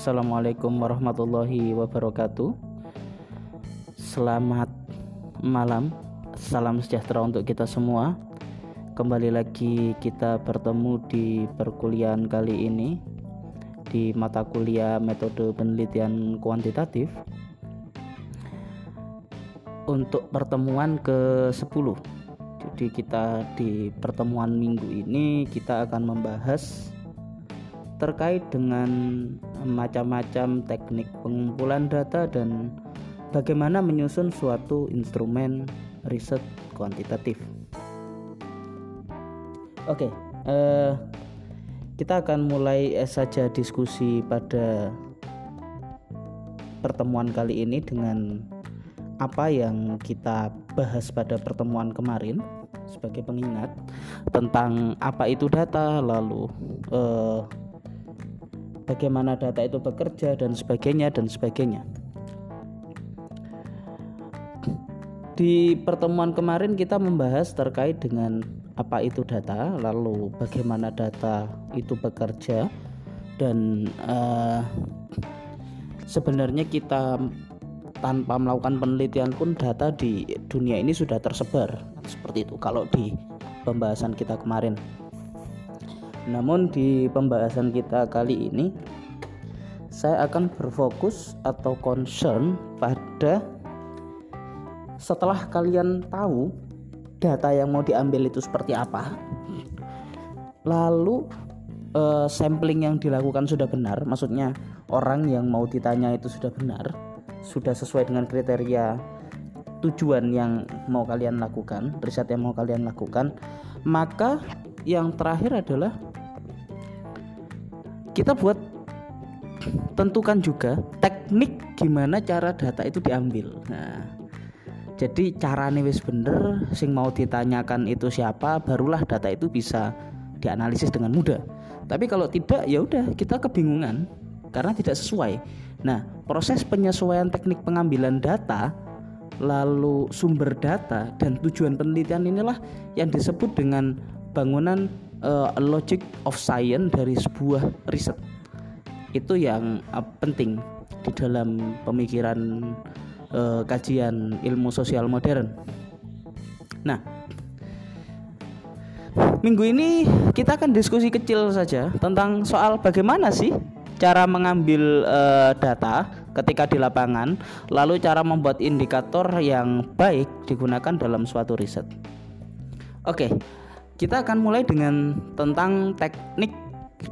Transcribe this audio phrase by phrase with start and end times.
[0.00, 2.56] Assalamualaikum warahmatullahi wabarakatuh.
[4.00, 4.72] Selamat
[5.44, 5.92] malam,
[6.40, 8.16] salam sejahtera untuk kita semua.
[8.96, 12.96] Kembali lagi kita bertemu di perkuliahan kali ini
[13.92, 17.12] di mata kuliah metode penelitian kuantitatif
[19.84, 21.86] untuk pertemuan ke-10.
[22.56, 26.88] Jadi kita di pertemuan minggu ini kita akan membahas
[28.00, 28.88] terkait dengan
[29.64, 32.72] macam-macam teknik pengumpulan data dan
[33.30, 35.68] bagaimana menyusun suatu instrumen
[36.08, 36.40] riset
[36.74, 37.36] kuantitatif.
[39.88, 40.08] Oke,
[40.48, 40.92] eh,
[42.00, 44.88] kita akan mulai saja diskusi pada
[46.80, 48.40] pertemuan kali ini dengan
[49.20, 52.40] apa yang kita bahas pada pertemuan kemarin
[52.88, 53.68] sebagai pengingat
[54.32, 56.48] tentang apa itu data lalu
[56.88, 57.40] eh,
[58.90, 61.86] bagaimana data itu bekerja dan sebagainya dan sebagainya.
[65.38, 68.42] Di pertemuan kemarin kita membahas terkait dengan
[68.74, 72.66] apa itu data, lalu bagaimana data itu bekerja
[73.38, 74.60] dan uh,
[76.04, 77.16] sebenarnya kita
[78.04, 81.68] tanpa melakukan penelitian pun data di dunia ini sudah tersebar
[82.04, 83.16] seperti itu kalau di
[83.64, 84.76] pembahasan kita kemarin.
[86.28, 88.72] Namun di pembahasan kita kali ini
[89.90, 93.42] saya akan berfokus atau concern pada
[95.00, 96.52] setelah kalian tahu
[97.20, 99.16] data yang mau diambil itu seperti apa.
[100.64, 101.24] Lalu
[101.96, 104.52] eh, sampling yang dilakukan sudah benar, maksudnya
[104.92, 106.92] orang yang mau ditanya itu sudah benar,
[107.40, 109.00] sudah sesuai dengan kriteria
[109.80, 113.32] tujuan yang mau kalian lakukan, riset yang mau kalian lakukan,
[113.88, 114.40] maka
[114.84, 115.92] yang terakhir adalah
[118.16, 118.58] kita buat
[119.94, 123.60] tentukan juga teknik gimana cara data itu diambil.
[123.68, 124.04] Nah,
[125.00, 129.92] jadi cara wis bener, sing mau ditanyakan itu siapa, barulah data itu bisa
[130.40, 131.40] dianalisis dengan mudah.
[131.88, 134.04] Tapi kalau tidak, ya udah kita kebingungan
[134.52, 135.40] karena tidak sesuai.
[135.80, 138.72] Nah, proses penyesuaian teknik pengambilan data,
[139.40, 142.60] lalu sumber data dan tujuan penelitian inilah
[142.94, 143.96] yang disebut dengan
[144.36, 144.86] bangunan
[145.22, 148.16] uh, logic of science dari sebuah riset
[149.12, 150.60] itu yang uh, penting
[151.02, 152.70] di dalam pemikiran
[153.32, 155.50] uh, kajian ilmu sosial modern.
[156.84, 157.00] Nah,
[159.40, 160.04] minggu ini
[160.36, 163.52] kita akan diskusi kecil saja tentang soal bagaimana sih
[164.00, 167.36] cara mengambil uh, data ketika di lapangan,
[167.68, 171.84] lalu cara membuat indikator yang baik digunakan dalam suatu riset.
[173.04, 173.32] Oke,
[174.00, 176.48] kita akan mulai dengan tentang teknik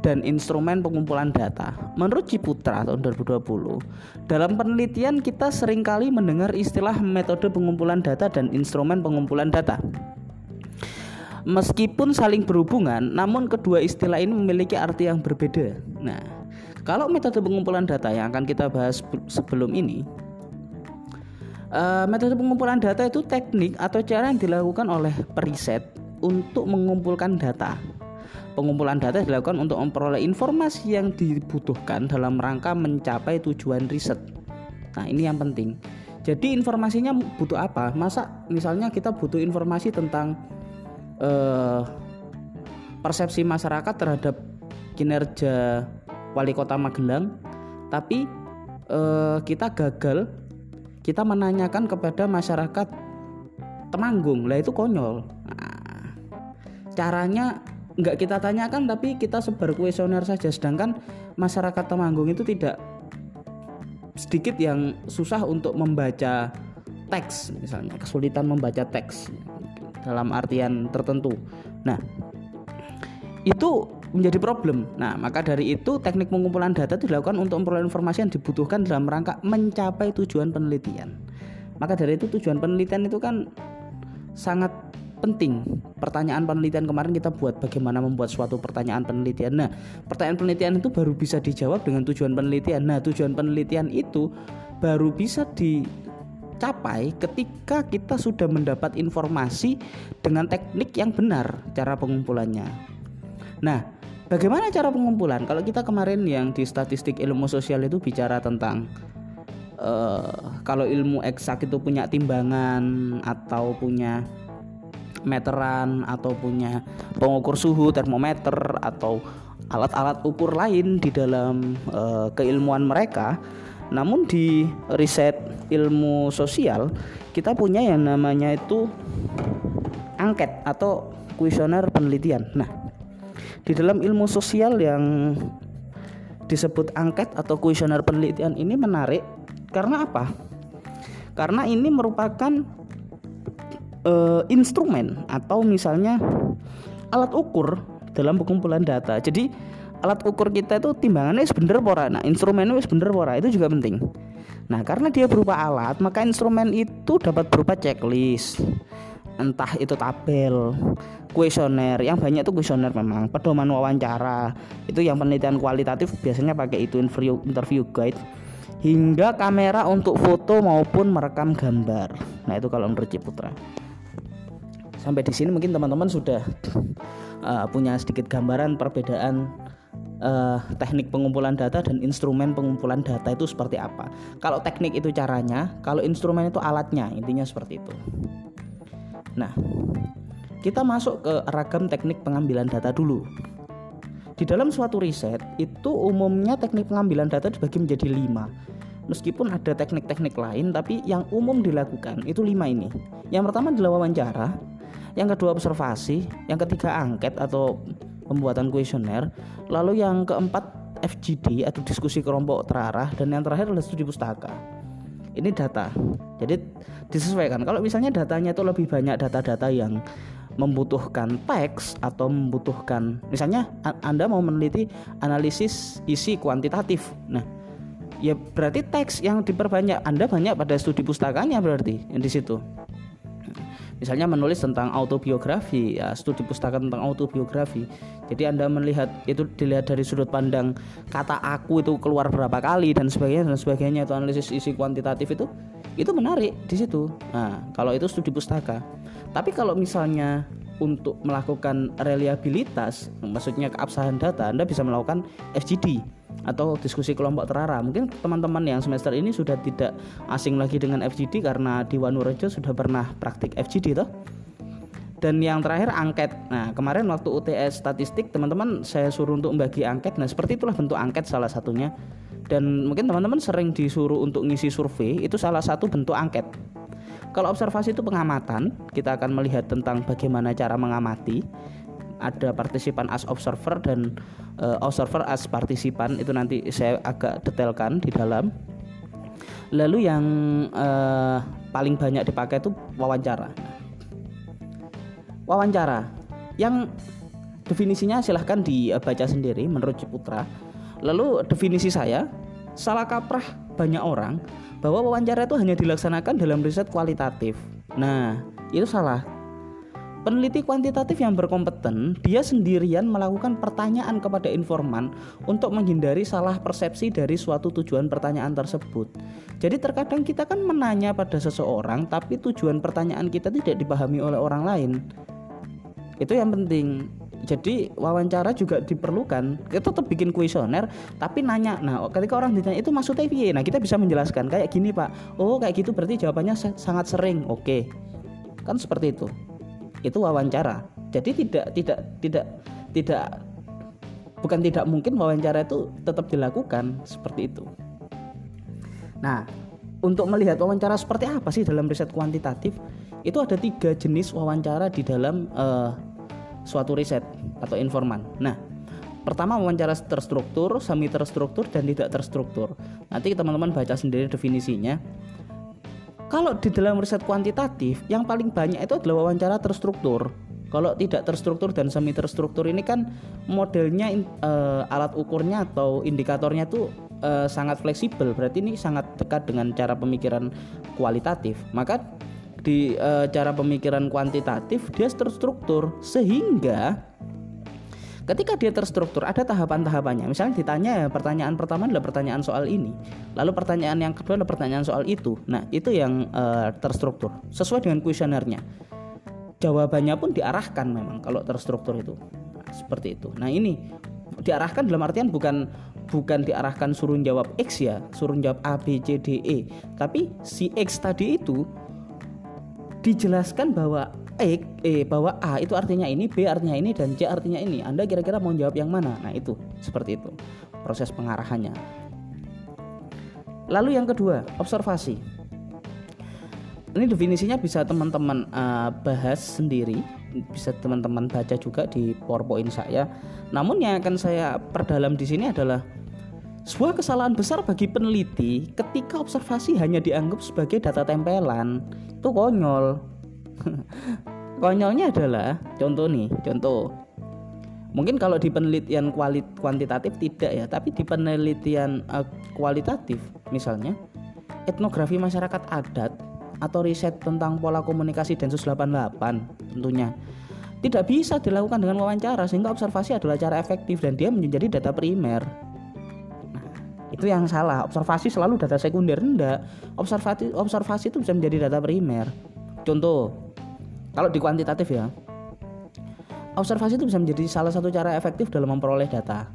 [0.01, 1.69] dan instrumen pengumpulan data.
[1.93, 8.49] Menurut Ciputra tahun 2020, dalam penelitian kita sering kali mendengar istilah metode pengumpulan data dan
[8.49, 9.77] instrumen pengumpulan data.
[11.45, 15.77] Meskipun saling berhubungan, namun kedua istilah ini memiliki arti yang berbeda.
[16.01, 16.21] Nah,
[16.85, 20.05] kalau metode pengumpulan data yang akan kita bahas sebelum ini,
[21.69, 27.75] uh, metode pengumpulan data itu teknik atau cara yang dilakukan oleh periset untuk mengumpulkan data.
[28.53, 34.19] Pengumpulan data dilakukan untuk memperoleh informasi yang dibutuhkan dalam rangka mencapai tujuan riset.
[34.99, 35.79] Nah, ini yang penting.
[36.27, 37.95] Jadi informasinya butuh apa?
[37.95, 40.35] Masa misalnya kita butuh informasi tentang
[41.23, 41.81] eh,
[42.99, 44.35] persepsi masyarakat terhadap
[44.99, 45.87] kinerja
[46.35, 47.39] wali kota Magelang,
[47.87, 48.27] tapi
[48.91, 50.27] eh, kita gagal
[50.99, 52.87] kita menanyakan kepada masyarakat
[53.89, 55.25] Temanggung, lah itu konyol.
[55.25, 55.68] Nah,
[56.99, 57.63] caranya
[57.95, 60.51] nggak kita tanyakan tapi kita sebar kuesioner saja.
[60.51, 60.99] Sedangkan
[61.39, 62.75] masyarakat Temanggung itu tidak
[64.19, 66.51] sedikit yang susah untuk membaca
[67.07, 67.95] teks misalnya.
[67.95, 69.31] Kesulitan membaca teks
[70.03, 71.39] dalam artian tertentu.
[71.87, 71.95] Nah
[73.47, 74.83] itu menjadi problem.
[74.99, 79.39] Nah maka dari itu teknik pengumpulan data dilakukan untuk memperoleh informasi yang dibutuhkan dalam rangka
[79.47, 81.15] mencapai tujuan penelitian.
[81.79, 83.47] Maka dari itu tujuan penelitian itu kan
[84.35, 84.71] sangat
[85.19, 85.63] penting.
[85.99, 89.59] Pertanyaan penelitian kemarin kita buat bagaimana membuat suatu pertanyaan penelitian.
[89.59, 89.69] Nah
[90.07, 92.87] pertanyaan penelitian itu baru bisa dijawab dengan tujuan penelitian.
[92.87, 94.31] Nah tujuan penelitian itu
[94.79, 99.75] baru bisa dicapai ketika kita sudah mendapat informasi
[100.23, 102.65] dengan teknik yang benar cara pengumpulannya.
[103.59, 103.83] Nah
[104.31, 105.43] bagaimana cara pengumpulan?
[105.43, 108.87] Kalau kita kemarin yang di statistik ilmu sosial itu bicara tentang
[109.79, 112.83] Uh, kalau ilmu eksak itu punya timbangan
[113.23, 114.27] atau punya
[115.23, 116.83] meteran atau punya
[117.17, 119.19] pengukur suhu termometer atau
[119.69, 123.37] alat-alat ukur lain di dalam uh, keilmuan mereka.
[123.89, 125.33] Namun di riset
[125.73, 126.93] ilmu sosial
[127.33, 128.85] kita punya yang namanya itu
[130.21, 132.45] angket atau kuesioner penelitian.
[132.53, 132.69] Nah
[133.65, 135.33] di dalam ilmu sosial yang
[136.49, 139.21] disebut angket atau kuesioner penelitian ini menarik
[139.69, 140.33] karena apa?
[141.37, 142.51] Karena ini merupakan
[144.05, 146.19] uh, instrumen atau misalnya
[147.09, 147.81] alat ukur
[148.13, 149.17] dalam pengumpulan data.
[149.19, 149.49] Jadi
[149.99, 152.05] alat ukur kita itu timbangannya bener pora.
[152.07, 153.99] Nah, instrumennya bener pora itu juga penting.
[154.69, 158.61] Nah, karena dia berupa alat, maka instrumen itu dapat berupa checklist.
[159.39, 160.75] Entah itu tabel,
[161.31, 164.53] kuesioner, yang banyak itu kuesioner memang, pedoman wawancara.
[164.85, 168.19] Itu yang penelitian kualitatif biasanya pakai itu interview interview guide
[168.79, 172.13] hingga kamera untuk foto maupun merekam gambar.
[172.47, 173.51] Nah, itu kalau menurut Ciputra.
[175.09, 176.45] Sampai di sini mungkin teman-teman sudah
[177.41, 179.49] uh, punya sedikit gambaran perbedaan
[180.21, 184.05] uh, teknik pengumpulan data dan instrumen pengumpulan data itu seperti apa.
[184.37, 187.93] Kalau teknik itu caranya, kalau instrumen itu alatnya, intinya seperti itu.
[189.33, 189.49] Nah,
[190.61, 193.25] kita masuk ke ragam teknik pengambilan data dulu.
[194.37, 198.45] Di dalam suatu riset itu umumnya teknik pengambilan data dibagi menjadi lima.
[199.09, 202.93] Meskipun ada teknik-teknik lain, tapi yang umum dilakukan itu lima ini.
[203.33, 204.68] Yang pertama adalah wawancara,
[205.19, 207.83] yang kedua observasi, yang ketiga angket atau
[208.23, 209.27] pembuatan kuesioner,
[209.67, 210.63] lalu yang keempat
[211.03, 214.47] FGD atau diskusi kelompok terarah, dan yang terakhir adalah studi pustaka.
[215.35, 215.91] Ini data.
[216.39, 216.55] Jadi
[217.11, 217.67] disesuaikan.
[217.67, 219.99] Kalau misalnya datanya itu lebih banyak data-data yang
[220.59, 223.71] membutuhkan teks atau membutuhkan misalnya
[224.03, 224.91] Anda mau meneliti
[225.23, 227.15] analisis isi kuantitatif.
[227.31, 227.43] Nah,
[228.19, 230.03] ya berarti teks yang diperbanyak.
[230.03, 232.59] Anda banyak pada studi pustakanya berarti yang di situ.
[233.99, 237.83] Misalnya menulis tentang autobiografi, ya studi pustaka tentang autobiografi.
[238.31, 240.71] Jadi Anda melihat itu dilihat dari sudut pandang
[241.11, 245.45] kata aku itu keluar berapa kali dan sebagainya dan sebagainya itu analisis isi kuantitatif itu
[245.99, 247.11] itu menarik di situ.
[247.35, 248.79] Nah, kalau itu studi pustaka.
[249.35, 250.47] Tapi kalau misalnya
[250.79, 255.27] untuk melakukan reliabilitas, maksudnya keabsahan data, Anda bisa melakukan
[255.59, 257.83] FGD atau diskusi kelompok terarah.
[257.83, 259.95] Mungkin teman-teman yang semester ini sudah tidak
[260.31, 264.09] asing lagi dengan FGD karena di Wanurejo sudah pernah praktik FGD toh.
[265.19, 266.31] Dan yang terakhir angket.
[266.47, 270.15] Nah, kemarin waktu UTS statistik teman-teman saya suruh untuk membagi angket.
[270.15, 271.91] Nah, seperti itulah bentuk angket salah satunya.
[272.47, 276.47] Dan mungkin teman-teman sering disuruh untuk ngisi survei, itu salah satu bentuk angket.
[277.29, 281.45] Kalau observasi itu pengamatan, kita akan melihat tentang bagaimana cara mengamati.
[282.19, 284.19] Ada partisipan as observer dan
[284.59, 288.51] uh, observer as partisipan itu nanti saya agak detailkan di dalam.
[289.71, 290.23] Lalu yang
[290.73, 291.39] uh,
[291.71, 293.53] paling banyak dipakai itu wawancara.
[295.47, 296.05] Wawancara
[296.59, 296.89] yang
[297.65, 300.43] definisinya silahkan dibaca sendiri menurut Ciputra.
[300.99, 302.27] Lalu definisi saya
[302.75, 303.45] salah kaprah
[303.79, 304.41] banyak orang
[304.83, 307.55] bahwa wawancara itu hanya dilaksanakan dalam riset kualitatif.
[307.95, 308.41] Nah,
[308.75, 309.38] itu salah.
[310.19, 315.15] Peneliti kuantitatif yang berkompeten, dia sendirian melakukan pertanyaan kepada informan
[315.47, 319.07] untuk menghindari salah persepsi dari suatu tujuan pertanyaan tersebut.
[319.63, 324.67] Jadi terkadang kita kan menanya pada seseorang tapi tujuan pertanyaan kita tidak dipahami oleh orang
[324.67, 324.91] lain.
[326.19, 327.07] Itu yang penting.
[327.47, 329.71] Jadi wawancara juga diperlukan.
[329.71, 331.79] Kita tetap bikin kuesioner tapi nanya.
[331.79, 333.55] Nah ketika orang ditanya itu maksudnya piye?
[333.55, 335.39] Nah kita bisa menjelaskan kayak gini pak.
[335.39, 337.47] Oh kayak gitu berarti jawabannya sangat sering.
[337.47, 337.87] Oke.
[338.67, 339.31] Kan seperti itu
[340.05, 342.45] itu wawancara jadi tidak tidak tidak
[342.95, 343.25] tidak
[344.39, 347.63] bukan tidak mungkin wawancara itu tetap dilakukan seperti itu
[349.19, 349.43] nah
[349.99, 352.71] untuk melihat wawancara seperti apa sih dalam riset kuantitatif
[353.27, 355.91] itu ada tiga jenis wawancara di dalam uh,
[356.63, 357.23] suatu riset
[357.59, 358.23] atau informan.
[358.39, 358.55] Nah,
[359.27, 362.79] pertama wawancara terstruktur, semi terstruktur dan tidak terstruktur.
[363.11, 364.95] Nanti teman-teman baca sendiri definisinya.
[366.29, 370.29] Kalau di dalam riset kuantitatif, yang paling banyak itu adalah wawancara terstruktur.
[370.69, 373.09] Kalau tidak terstruktur dan semi terstruktur ini kan
[373.49, 374.51] modelnya e,
[374.93, 376.93] alat ukurnya atau indikatornya itu
[377.25, 378.37] e, sangat fleksibel.
[378.37, 380.53] Berarti ini sangat dekat dengan cara pemikiran
[380.93, 381.57] kualitatif.
[381.73, 382.05] Maka
[382.61, 387.01] di e, cara pemikiran kuantitatif dia terstruktur sehingga
[388.29, 390.29] ketika dia terstruktur ada tahapan-tahapannya.
[390.29, 392.93] Misalnya ditanya ya, pertanyaan pertama adalah pertanyaan soal ini.
[393.33, 395.41] Lalu pertanyaan yang kedua adalah pertanyaan soal itu.
[395.49, 396.43] Nah itu yang e,
[396.77, 398.61] terstruktur sesuai dengan kuesionernya.
[399.57, 402.13] Jawabannya pun diarahkan memang kalau terstruktur itu.
[402.13, 403.33] Nah, seperti itu.
[403.33, 403.75] Nah ini
[404.45, 405.65] diarahkan dalam artian bukan
[406.13, 409.65] bukan diarahkan suruh jawab X ya suruh jawab A B C D E.
[409.97, 411.65] Tapi si X tadi itu
[412.99, 417.59] dijelaskan bahwa E, e bahwa A itu artinya ini, B artinya ini dan C artinya
[417.59, 417.83] ini.
[417.83, 419.19] Anda kira-kira mau jawab yang mana?
[419.19, 419.53] Nah, itu
[419.83, 420.31] seperti itu
[420.83, 421.75] proses pengarahannya.
[423.69, 425.19] Lalu yang kedua, observasi.
[426.89, 430.01] Ini definisinya bisa teman-teman uh, bahas sendiri,
[430.49, 433.05] bisa teman-teman baca juga di PowerPoint saya.
[433.53, 435.85] Namun yang akan saya perdalam di sini adalah
[436.65, 441.85] sebuah kesalahan besar bagi peneliti ketika observasi hanya dianggap sebagai data tempelan.
[442.17, 443.18] Itu konyol.
[444.63, 446.91] Konyolnya adalah contoh nih, contoh.
[447.89, 452.21] Mungkin kalau di penelitian kualit kuantitatif tidak ya, tapi di penelitian uh,
[452.53, 453.17] kualitatif
[453.49, 453.97] misalnya
[454.69, 456.13] etnografi masyarakat adat
[456.61, 460.13] atau riset tentang pola komunikasi Densus 88 tentunya
[460.79, 465.43] tidak bisa dilakukan dengan wawancara sehingga observasi adalah cara efektif dan dia menjadi data primer.
[466.55, 466.63] Nah,
[467.11, 467.83] itu yang salah.
[467.83, 469.59] Observasi selalu data sekunder enggak.
[469.99, 472.31] Observasi observasi itu bisa menjadi data primer.
[472.87, 473.48] Contoh,
[474.19, 475.07] kalau di kuantitatif ya,
[476.59, 479.47] observasi itu bisa menjadi salah satu cara efektif dalam memperoleh data.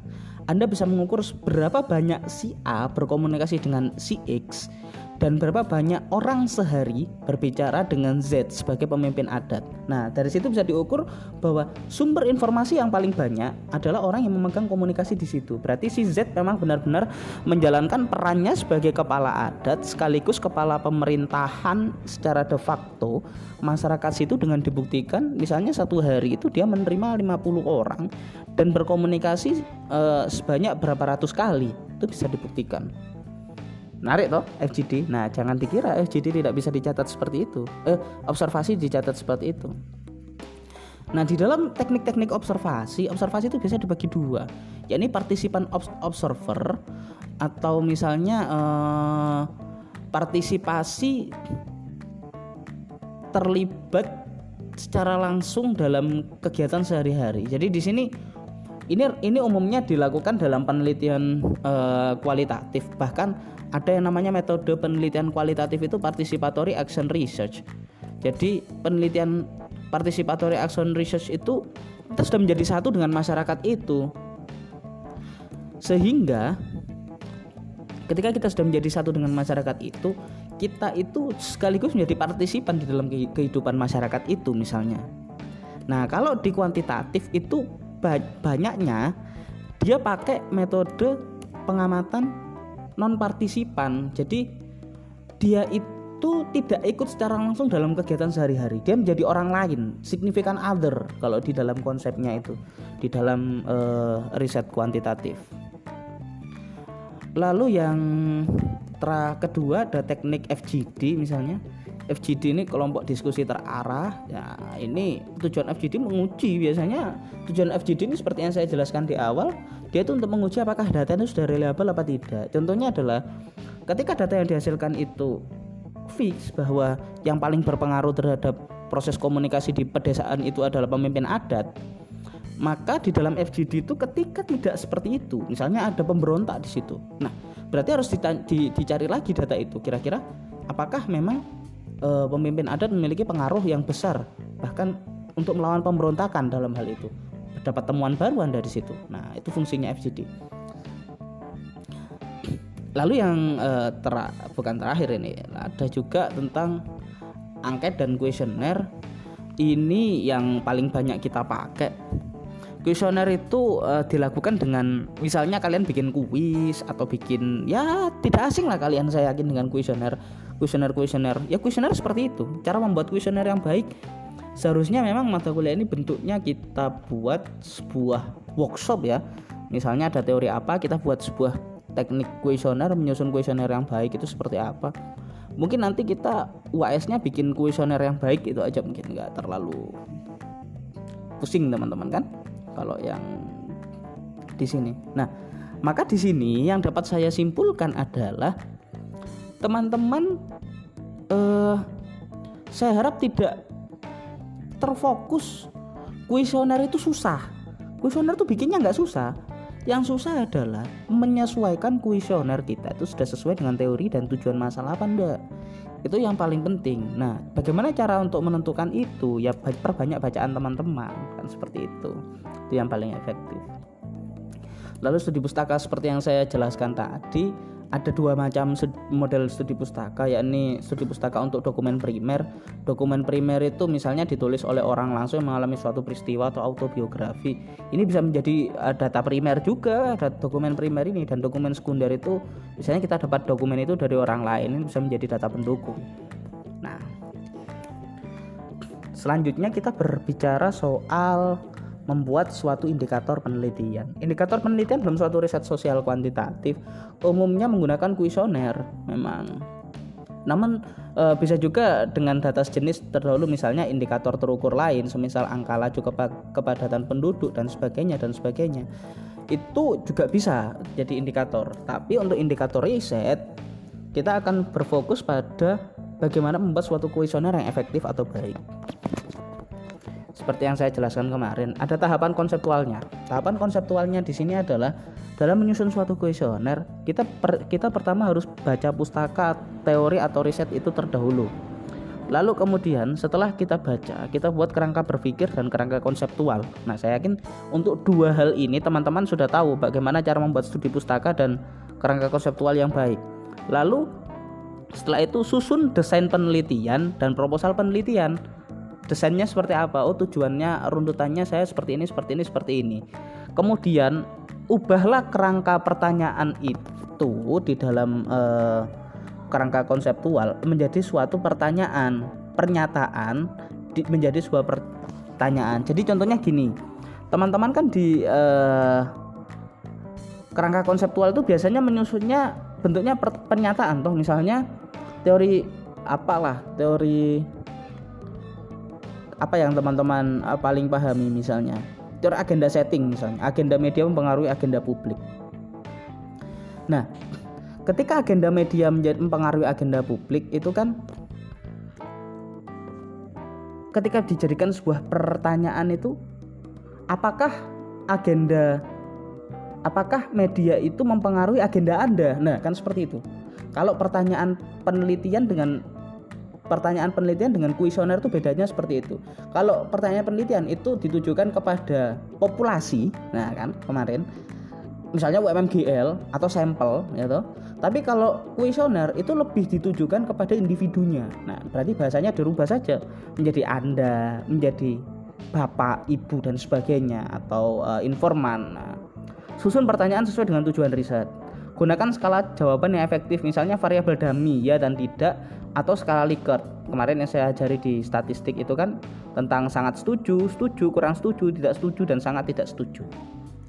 [0.49, 4.73] Anda bisa mengukur berapa banyak si A berkomunikasi dengan si X
[5.15, 9.63] dan berapa banyak orang sehari berbicara dengan Z sebagai pemimpin adat.
[9.87, 11.07] Nah, dari situ bisa diukur
[11.39, 15.55] bahwa sumber informasi yang paling banyak adalah orang yang memegang komunikasi di situ.
[15.61, 17.07] Berarti si Z memang benar-benar
[17.47, 23.23] menjalankan perannya sebagai kepala adat sekaligus kepala pemerintahan secara de facto
[23.63, 28.11] masyarakat situ dengan dibuktikan misalnya satu hari itu dia menerima 50 orang
[28.55, 31.71] dan berkomunikasi e, sebanyak berapa ratus kali.
[31.95, 33.14] Itu bisa dibuktikan
[33.99, 37.63] menarik toh FGD nah jangan dikira FGD tidak bisa dicatat seperti itu.
[37.87, 37.97] Eh
[38.27, 39.69] observasi dicatat seperti itu.
[41.13, 44.43] Nah di dalam teknik-teknik observasi observasi itu biasa dibagi dua.
[44.91, 45.65] Yakni partisipan
[46.03, 46.77] observer
[47.41, 49.41] atau misalnya eh,
[50.11, 51.33] partisipasi
[53.35, 54.07] terlibat
[54.79, 57.43] secara langsung dalam kegiatan sehari-hari.
[57.47, 58.03] Jadi di sini
[58.85, 62.85] ini ini umumnya dilakukan dalam penelitian uh, kualitatif.
[63.01, 63.29] Bahkan
[63.73, 67.65] ada yang namanya metode penelitian kualitatif itu participatory action research.
[68.21, 69.49] Jadi penelitian
[69.89, 71.65] participatory action research itu
[72.13, 74.13] sudah menjadi satu dengan masyarakat itu.
[75.81, 76.53] Sehingga
[78.05, 80.13] ketika kita sudah menjadi satu dengan masyarakat itu
[80.61, 85.01] kita itu sekaligus menjadi partisipan di dalam kehidupan masyarakat itu misalnya.
[85.89, 87.65] Nah kalau di kuantitatif itu
[88.41, 89.11] banyaknya
[89.81, 91.17] dia pakai metode
[91.65, 92.29] pengamatan
[92.95, 94.47] non partisipan jadi
[95.41, 98.79] dia itu tidak ikut secara langsung dalam kegiatan sehari-hari.
[98.81, 102.55] Dia menjadi orang lain signifikan other kalau di dalam konsepnya itu.
[103.03, 105.35] Di dalam uh, riset kuantitatif.
[107.35, 107.99] Lalu yang
[109.05, 111.61] tra kedua ada teknik FGD misalnya
[112.05, 114.13] FGD ini kelompok diskusi terarah.
[114.29, 117.17] Ya, ini tujuan FGD menguji biasanya
[117.49, 119.53] tujuan FGD ini seperti yang saya jelaskan di awal,
[119.89, 122.53] dia itu untuk menguji apakah data itu sudah reliable apa tidak.
[122.53, 123.25] Contohnya adalah
[123.89, 125.41] ketika data yang dihasilkan itu
[126.13, 126.93] fix bahwa
[127.25, 128.53] yang paling berpengaruh terhadap
[128.93, 131.65] proses komunikasi di pedesaan itu adalah pemimpin adat,
[132.55, 136.95] maka di dalam FGD itu ketika tidak seperti itu, misalnya ada pemberontak di situ.
[137.19, 137.31] Nah,
[137.67, 138.07] berarti harus
[138.47, 139.83] dicari lagi data itu.
[139.83, 140.23] Kira-kira
[140.71, 141.43] apakah memang
[141.99, 144.23] e, pemimpin adat memiliki pengaruh yang besar
[144.63, 144.95] bahkan
[145.35, 147.11] untuk melawan pemberontakan dalam hal itu?
[147.65, 148.95] Dapat temuan baru dari situ.
[149.11, 150.23] Nah itu fungsinya FGD
[152.95, 154.15] lalu yang e, ter
[154.55, 156.81] bukan terakhir ini ada juga tentang
[157.61, 158.87] angket dan kuesioner.
[159.55, 161.91] Ini yang paling banyak kita pakai
[162.85, 168.77] kuesioner itu uh, dilakukan dengan misalnya kalian bikin kuis atau bikin ya tidak asing lah
[168.77, 170.13] kalian saya yakin dengan kuesioner
[170.61, 171.41] kuesioner kuesioner.
[171.49, 173.89] Ya kuesioner seperti itu cara membuat kuesioner yang baik.
[174.53, 179.19] Seharusnya memang mata kuliah ini bentuknya kita buat sebuah workshop ya.
[179.73, 181.57] Misalnya ada teori apa kita buat sebuah
[181.97, 184.93] teknik kuesioner menyusun kuesioner yang baik itu seperti apa.
[185.57, 189.89] Mungkin nanti kita UAS nya bikin kuesioner yang baik itu aja mungkin nggak terlalu
[191.39, 192.23] pusing teman-teman kan
[192.75, 193.19] kalau yang
[194.55, 194.91] di sini.
[195.15, 195.27] Nah,
[195.81, 198.55] maka di sini yang dapat saya simpulkan adalah
[199.63, 200.37] teman-teman
[201.31, 201.77] eh,
[202.69, 203.65] saya harap tidak
[204.77, 205.71] terfokus
[206.27, 207.39] kuesioner itu susah.
[208.03, 209.31] Kuesioner itu bikinnya nggak susah.
[209.85, 215.05] Yang susah adalah menyesuaikan kuesioner kita itu sudah sesuai dengan teori dan tujuan masalah apa
[215.05, 215.37] enggak
[216.05, 217.17] itu yang paling penting.
[217.17, 219.41] Nah bagaimana cara untuk menentukan itu?
[219.41, 222.13] Ya perbanyak bacaan teman-teman kan seperti itu.
[222.69, 223.57] Itu yang paling efektif.
[225.01, 227.49] Lalu studi pustaka seperti yang saya jelaskan tadi
[227.93, 228.73] ada dua macam
[229.13, 232.41] model studi pustaka yakni studi pustaka untuk dokumen primer.
[232.87, 237.57] Dokumen primer itu misalnya ditulis oleh orang langsung yang mengalami suatu peristiwa atau autobiografi.
[237.93, 242.41] Ini bisa menjadi uh, data primer juga ada dokumen primer ini dan dokumen sekunder itu
[242.79, 246.01] misalnya kita dapat dokumen itu dari orang lain ini bisa menjadi data pendukung.
[246.81, 246.97] Nah
[249.13, 251.57] selanjutnya kita berbicara soal
[252.05, 254.13] membuat suatu indikator penelitian.
[254.21, 256.77] Indikator penelitian dalam suatu riset sosial kuantitatif
[257.25, 258.77] umumnya menggunakan kuesioner
[259.09, 259.61] memang.
[260.45, 260.77] Namun
[261.17, 265.99] e, bisa juga dengan data sejenis terdahulu misalnya indikator terukur lain semisal angka laju
[266.53, 268.85] kepadatan penduduk dan sebagainya dan sebagainya.
[269.49, 271.73] Itu juga bisa jadi indikator.
[271.89, 273.41] Tapi untuk indikator riset
[274.13, 275.81] kita akan berfokus pada
[276.21, 278.55] bagaimana membuat suatu kuesioner yang efektif atau baik
[280.45, 283.01] seperti yang saya jelaskan kemarin, ada tahapan konseptualnya.
[283.25, 284.93] Tahapan konseptualnya di sini adalah
[285.41, 290.93] dalam menyusun suatu kuesioner, kita per, kita pertama harus baca pustaka teori atau riset itu
[290.93, 291.49] terdahulu.
[292.29, 296.61] Lalu kemudian setelah kita baca, kita buat kerangka berpikir dan kerangka konseptual.
[296.85, 297.41] Nah, saya yakin
[297.73, 301.57] untuk dua hal ini teman-teman sudah tahu bagaimana cara membuat studi pustaka dan
[301.97, 303.17] kerangka konseptual yang baik.
[303.73, 304.05] Lalu
[304.93, 308.37] setelah itu susun desain penelitian dan proposal penelitian
[309.05, 312.99] desainnya seperti apa oh tujuannya runtutannya saya seperti ini seperti ini seperti ini.
[313.53, 314.25] Kemudian
[314.67, 318.81] ubahlah kerangka pertanyaan itu di dalam eh,
[319.47, 322.25] kerangka konseptual menjadi suatu pertanyaan
[322.57, 323.47] pernyataan
[323.93, 325.85] di, menjadi sebuah pertanyaan.
[325.85, 326.73] Jadi contohnya gini
[327.29, 329.01] teman-teman kan di eh,
[330.51, 334.17] kerangka konseptual itu biasanya menyusunnya bentuknya pernyataan toh.
[334.17, 334.65] Misalnya
[335.21, 335.63] teori
[336.05, 337.54] apalah teori
[339.39, 341.75] apa yang teman-teman uh, paling pahami misalnya?
[342.23, 343.43] Teori agenda setting misalnya.
[343.43, 345.19] Agenda media mempengaruhi agenda publik.
[346.87, 347.03] Nah
[347.85, 350.97] ketika agenda media menjadi mempengaruhi agenda publik itu kan
[353.93, 356.17] ketika dijadikan sebuah pertanyaan itu
[357.07, 357.53] apakah
[358.09, 358.81] agenda
[359.85, 362.35] apakah media itu mempengaruhi agenda Anda?
[362.41, 363.19] Nah kan seperti itu.
[363.75, 364.55] Kalau pertanyaan
[364.87, 365.83] penelitian dengan
[366.65, 369.15] pertanyaan penelitian dengan kuesioner itu bedanya seperti itu.
[369.53, 374.25] Kalau pertanyaan penelitian itu ditujukan kepada populasi, nah kan kemarin
[375.15, 377.45] misalnya UMMGL atau sampel ya toh.
[377.79, 381.27] Tapi kalau kuesioner itu lebih ditujukan kepada individunya.
[381.45, 383.03] Nah, berarti bahasanya dirubah saja
[383.37, 384.97] menjadi Anda, menjadi
[385.51, 388.79] bapak, ibu dan sebagainya atau uh, informan.
[388.79, 388.95] Nah,
[389.59, 391.27] susun pertanyaan sesuai dengan tujuan riset.
[391.75, 395.35] Gunakan skala jawaban yang efektif, misalnya variabel dummy ya dan tidak
[395.75, 396.63] atau skala Likert.
[396.87, 398.97] Kemarin yang saya ajari di statistik itu kan
[399.35, 403.03] tentang sangat setuju, setuju, kurang setuju, tidak setuju dan sangat tidak setuju.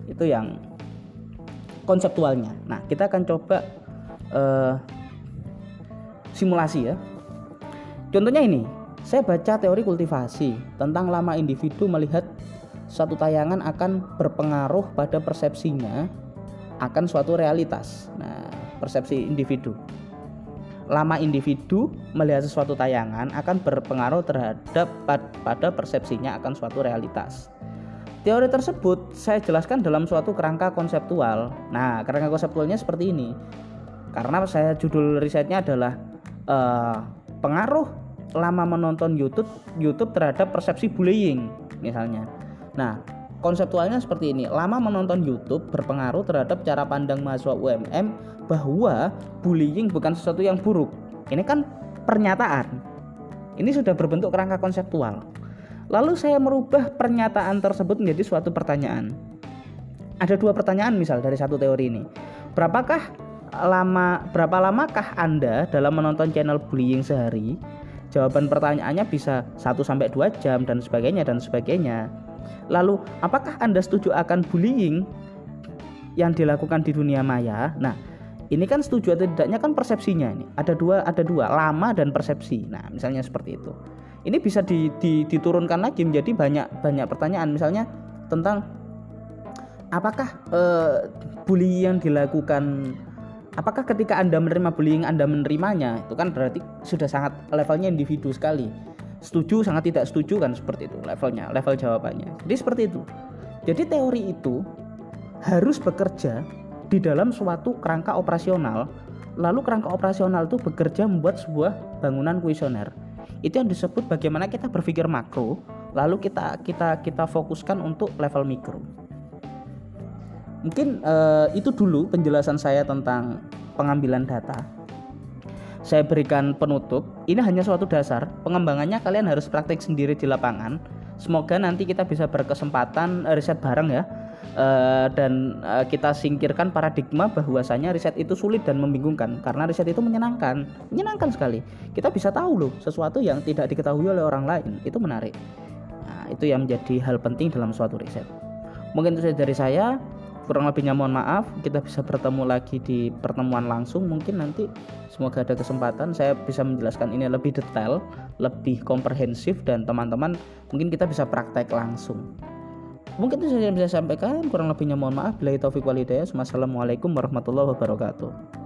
[0.06, 0.62] Itu yang
[1.84, 2.54] konseptualnya.
[2.70, 3.66] Nah, kita akan coba
[4.30, 4.78] uh,
[6.30, 6.94] simulasi ya.
[8.14, 8.62] Contohnya ini,
[9.02, 12.22] saya baca teori kultivasi tentang lama individu melihat
[12.86, 16.06] satu tayangan akan berpengaruh pada persepsinya
[16.78, 18.12] akan suatu realitas.
[18.14, 18.46] Nah,
[18.78, 19.74] persepsi individu.
[20.86, 24.86] Lama individu melihat sesuatu tayangan akan berpengaruh terhadap
[25.42, 27.50] pada persepsinya akan suatu realitas.
[28.22, 31.54] Teori tersebut saya jelaskan dalam suatu kerangka konseptual.
[31.70, 33.30] Nah, kerangka konseptualnya seperti ini.
[34.10, 35.94] Karena saya judul risetnya adalah
[36.50, 37.06] uh,
[37.38, 37.86] pengaruh
[38.34, 41.46] lama menonton YouTube YouTube terhadap persepsi bullying
[41.78, 42.26] misalnya.
[42.74, 42.98] Nah,
[43.44, 48.06] Konseptualnya seperti ini, lama menonton YouTube berpengaruh terhadap cara pandang mahasiswa UMM
[48.48, 49.12] bahwa
[49.44, 50.88] bullying bukan sesuatu yang buruk.
[51.28, 51.66] Ini kan
[52.08, 52.66] pernyataan.
[53.60, 55.20] Ini sudah berbentuk kerangka konseptual.
[55.92, 59.14] Lalu saya merubah pernyataan tersebut menjadi suatu pertanyaan.
[60.16, 62.02] Ada dua pertanyaan misal dari satu teori ini.
[62.56, 63.12] Berapakah
[63.52, 67.60] lama berapa lamakah Anda dalam menonton channel bullying sehari?
[68.10, 72.08] Jawaban pertanyaannya bisa 1 sampai 2 jam dan sebagainya dan sebagainya.
[72.68, 75.06] Lalu, apakah Anda setuju akan bullying
[76.18, 77.74] yang dilakukan di dunia maya?
[77.78, 77.94] Nah,
[78.50, 80.46] ini kan setuju atau tidaknya kan persepsinya ini.
[80.58, 82.66] Ada dua, ada dua, lama dan persepsi.
[82.66, 83.72] Nah, misalnya seperti itu.
[84.26, 87.54] Ini bisa di, di, diturunkan lagi menjadi banyak banyak pertanyaan.
[87.54, 87.86] Misalnya
[88.26, 88.66] tentang
[89.94, 91.10] apakah eh,
[91.46, 92.94] bullying yang dilakukan
[93.54, 98.68] apakah ketika Anda menerima bullying Anda menerimanya itu kan berarti sudah sangat levelnya individu sekali
[99.20, 102.30] setuju sangat tidak setuju kan seperti itu levelnya level jawabannya.
[102.44, 103.02] Jadi seperti itu.
[103.66, 104.62] Jadi teori itu
[105.42, 106.46] harus bekerja
[106.86, 108.86] di dalam suatu kerangka operasional.
[109.36, 112.94] Lalu kerangka operasional itu bekerja membuat sebuah bangunan kuesioner.
[113.44, 115.60] Itu yang disebut bagaimana kita berpikir makro
[115.96, 118.80] lalu kita kita kita fokuskan untuk level mikro.
[120.64, 123.38] Mungkin uh, itu dulu penjelasan saya tentang
[123.76, 124.75] pengambilan data
[125.86, 127.06] saya berikan penutup.
[127.30, 128.26] Ini hanya suatu dasar.
[128.42, 130.82] Pengembangannya kalian harus praktek sendiri di lapangan.
[131.16, 134.04] Semoga nanti kita bisa berkesempatan eh, riset bareng ya.
[134.56, 139.40] Uh, dan uh, kita singkirkan paradigma bahwasanya riset itu sulit dan membingungkan.
[139.44, 140.64] Karena riset itu menyenangkan.
[140.90, 141.60] Menyenangkan sekali.
[141.92, 144.80] Kita bisa tahu loh sesuatu yang tidak diketahui oleh orang lain.
[144.82, 145.36] Itu menarik.
[146.08, 148.24] Nah, itu yang menjadi hal penting dalam suatu riset.
[148.96, 150.00] Mungkin itu saja dari saya
[150.46, 154.06] kurang lebihnya mohon maaf kita bisa bertemu lagi di pertemuan langsung.
[154.06, 154.70] Mungkin nanti
[155.10, 156.14] semoga ada kesempatan.
[156.14, 157.98] Saya bisa menjelaskan ini lebih detail
[158.38, 160.38] lebih komprehensif dan teman-teman
[160.70, 162.38] mungkin kita bisa praktek langsung.
[163.18, 164.46] Mungkin itu saja yang bisa saya sampaikan.
[164.46, 165.36] Kurang lebihnya mohon maaf.
[165.42, 168.65] Bila taufik walidayah wassalamualaikum warahmatullahi wabarakatuh